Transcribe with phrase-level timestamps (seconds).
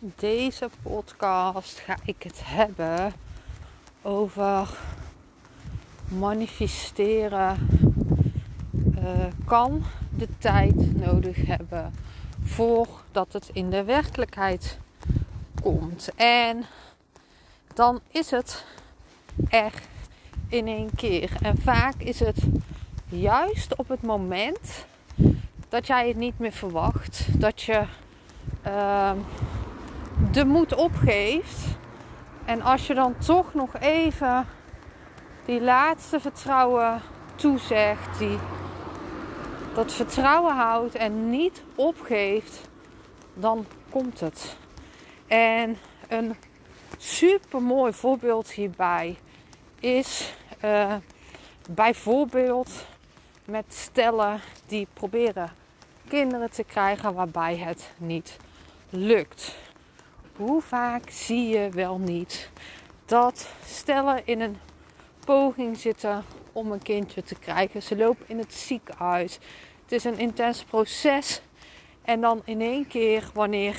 [0.00, 3.12] Deze podcast ga ik het hebben
[4.02, 4.78] over
[6.08, 7.68] manifesteren.
[8.98, 9.82] Uh, kan
[10.16, 11.94] de tijd nodig hebben
[12.42, 14.78] voordat het in de werkelijkheid
[15.62, 16.08] komt.
[16.16, 16.64] En
[17.74, 18.64] dan is het
[19.48, 19.72] er
[20.48, 21.30] in één keer.
[21.42, 22.38] En vaak is het
[23.08, 24.86] juist op het moment
[25.68, 27.84] dat jij het niet meer verwacht, dat je
[28.66, 29.12] uh,
[30.32, 31.76] de moed opgeeft.
[32.44, 34.46] En als je dan toch nog even
[35.44, 37.00] die laatste vertrouwen
[37.34, 38.38] toezegt, die
[39.74, 42.68] dat vertrouwen houdt en niet opgeeft,
[43.34, 44.56] dan komt het.
[45.26, 45.76] En
[46.08, 46.36] een
[46.98, 49.16] super mooi voorbeeld hierbij
[49.80, 50.94] is uh,
[51.70, 52.86] bijvoorbeeld
[53.44, 55.50] met stellen die proberen
[56.08, 58.36] kinderen te krijgen waarbij het niet
[58.90, 59.56] lukt.
[60.38, 62.50] Hoe vaak zie je wel niet
[63.04, 64.56] dat stellen in een
[65.24, 67.82] poging zitten om een kindje te krijgen.
[67.82, 69.38] Ze lopen in het ziekenhuis.
[69.82, 71.40] Het is een intens proces.
[72.02, 73.76] En dan in één keer, wanneer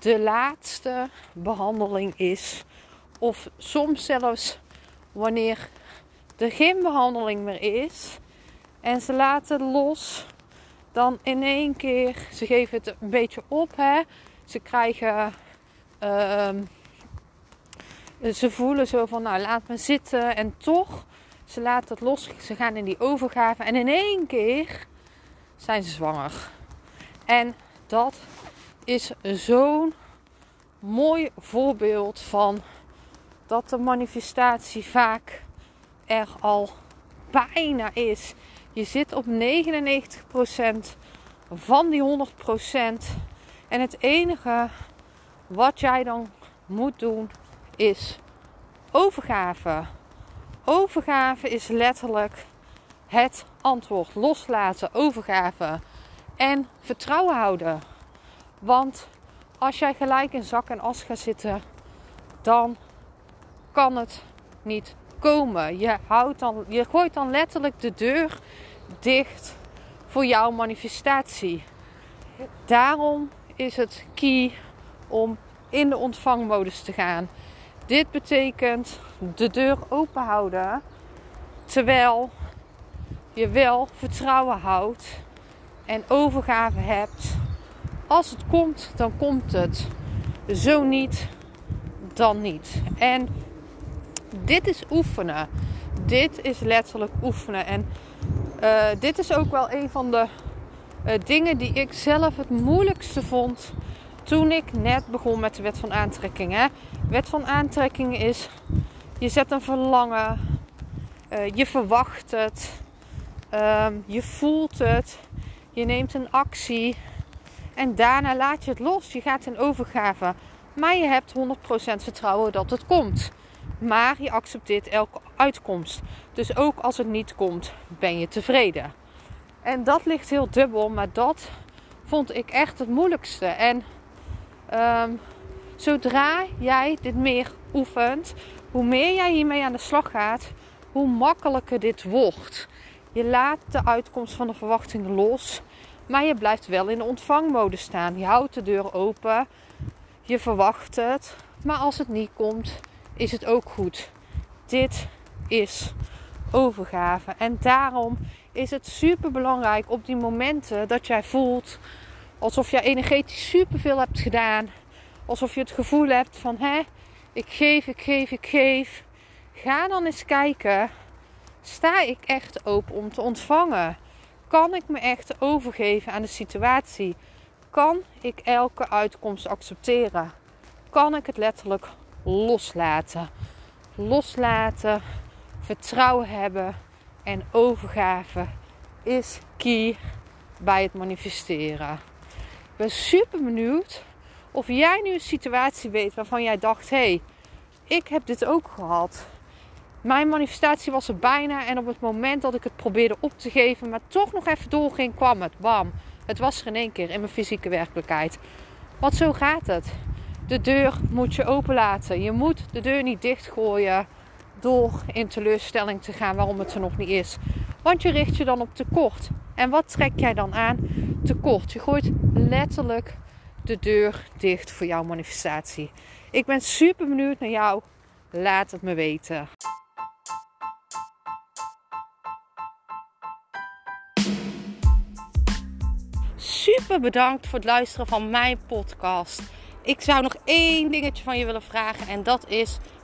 [0.00, 2.64] de laatste behandeling is,
[3.18, 4.58] of soms zelfs
[5.12, 5.68] wanneer
[6.36, 8.18] er geen behandeling meer is
[8.80, 10.26] en ze laten los,
[10.92, 14.00] dan in één keer, ze geven het een beetje op, hè.
[14.44, 15.32] Ze krijgen,
[16.02, 16.48] uh,
[18.32, 21.06] ze voelen zo van, nou laat me zitten en toch,
[21.44, 24.86] ze laten het los, ze gaan in die overgave en in één keer
[25.56, 26.32] zijn ze zwanger.
[27.24, 27.54] En
[27.86, 28.16] dat
[28.84, 29.94] is zo'n
[30.78, 32.62] mooi voorbeeld van
[33.46, 35.42] dat de manifestatie vaak
[36.06, 36.68] er al
[37.30, 38.34] bijna is.
[38.72, 39.28] Je zit op 99%
[41.52, 42.74] van die 100%.
[43.68, 44.68] En het enige
[45.48, 46.30] wat jij dan
[46.66, 47.30] moet doen
[47.76, 48.18] is
[48.90, 49.84] overgave.
[50.64, 52.46] Overgave is letterlijk
[53.06, 54.14] het antwoord.
[54.14, 55.80] Loslaten, overgave
[56.36, 57.80] en vertrouwen houden.
[58.58, 59.08] Want
[59.58, 61.62] als jij gelijk in zak en as gaat zitten,
[62.42, 62.76] dan
[63.72, 64.22] kan het
[64.62, 65.78] niet komen.
[65.78, 68.38] Je, houdt dan, je gooit dan letterlijk de deur
[69.00, 69.56] dicht
[70.06, 71.62] voor jouw manifestatie.
[72.64, 74.52] Daarom is het key
[75.08, 75.36] om
[75.68, 77.28] in de ontvangmodus te gaan.
[77.86, 78.98] Dit betekent
[79.34, 80.82] de deur open houden
[81.64, 82.30] terwijl
[83.32, 85.20] je wel vertrouwen houdt
[85.84, 87.36] en overgave hebt.
[88.06, 89.86] Als het komt, dan komt het.
[90.54, 91.28] Zo niet,
[92.12, 92.82] dan niet.
[92.98, 93.28] En
[94.44, 95.48] dit is oefenen.
[96.06, 97.66] Dit is letterlijk oefenen.
[97.66, 97.88] En
[98.62, 100.26] uh, dit is ook wel een van de
[101.06, 103.72] uh, dingen die ik zelf het moeilijkste vond
[104.28, 106.52] toen ik net begon met de wet van aantrekking.
[106.52, 106.66] Hè.
[107.08, 108.48] Wet van aantrekking is,
[109.18, 110.60] je zet een verlangen,
[111.32, 112.80] uh, je verwacht het,
[113.48, 115.18] ehm, je voelt het,
[115.70, 116.96] je neemt een actie
[117.74, 119.12] en daarna laat je het los.
[119.12, 120.34] Je gaat in overgave.
[120.72, 123.30] Maar je hebt 100% vertrouwen dat het komt.
[123.78, 126.00] Maar je accepteert elke uitkomst.
[126.32, 128.92] Dus ook als het niet komt, ben je tevreden.
[129.62, 131.50] En dat ligt heel dubbel, maar dat
[132.04, 133.46] vond ik echt het moeilijkste.
[133.46, 133.82] En
[134.74, 135.20] um,
[135.76, 138.34] zodra jij dit meer oefent,
[138.70, 140.50] hoe meer jij hiermee aan de slag gaat,
[140.92, 142.68] hoe makkelijker dit wordt.
[143.12, 145.62] Je laat de uitkomst van de verwachting los,
[146.06, 148.18] maar je blijft wel in de ontvangmodus staan.
[148.18, 149.46] Je houdt de deur open,
[150.22, 152.80] je verwacht het, maar als het niet komt,
[153.14, 154.10] is het ook goed.
[154.66, 155.08] Dit
[155.48, 155.92] is
[156.52, 157.34] overgave.
[157.38, 158.18] En daarom
[158.52, 161.78] is het super belangrijk op die momenten dat jij voelt
[162.38, 164.70] alsof je energetisch superveel hebt gedaan.
[165.26, 166.82] Alsof je het gevoel hebt van hè,
[167.32, 169.04] ik geef, ik geef, ik geef.
[169.52, 170.90] Ga dan eens kijken.
[171.62, 173.96] Sta ik echt open om te ontvangen?
[174.48, 177.16] Kan ik me echt overgeven aan de situatie?
[177.70, 180.32] Kan ik elke uitkomst accepteren?
[180.90, 181.88] Kan ik het letterlijk
[182.22, 183.28] loslaten.
[183.94, 185.02] Loslaten,
[185.60, 186.76] vertrouwen hebben
[187.22, 188.46] en overgave
[189.02, 189.96] is key
[190.60, 191.98] bij het manifesteren.
[192.78, 194.04] Ben super benieuwd
[194.50, 197.20] of jij nu een situatie weet waarvan jij dacht: hé, hey,
[197.84, 199.26] ik heb dit ook gehad.
[200.00, 203.50] Mijn manifestatie was er bijna en op het moment dat ik het probeerde op te
[203.50, 205.58] geven, maar toch nog even doorging, kwam het.
[205.58, 205.92] Bam.
[206.26, 208.38] Het was er in één keer in mijn fysieke werkelijkheid.
[208.98, 209.94] Want zo gaat het.
[210.46, 212.22] De deur moet je openlaten.
[212.22, 214.06] Je moet de deur niet dichtgooien
[214.60, 217.36] door in teleurstelling te gaan waarom het er nog niet is.
[217.82, 219.28] Want je richt je dan op tekort.
[219.54, 220.78] En wat trek jij dan aan?
[221.24, 221.72] Tekort.
[221.72, 223.16] Je gooit letterlijk
[223.64, 225.90] de deur dicht voor jouw manifestatie.
[226.30, 227.82] Ik ben super benieuwd naar jou.
[228.30, 229.48] Laat het me weten.
[236.36, 239.42] Super bedankt voor het luisteren van mijn podcast.
[239.82, 242.78] Ik zou nog één dingetje van je willen vragen en dat is: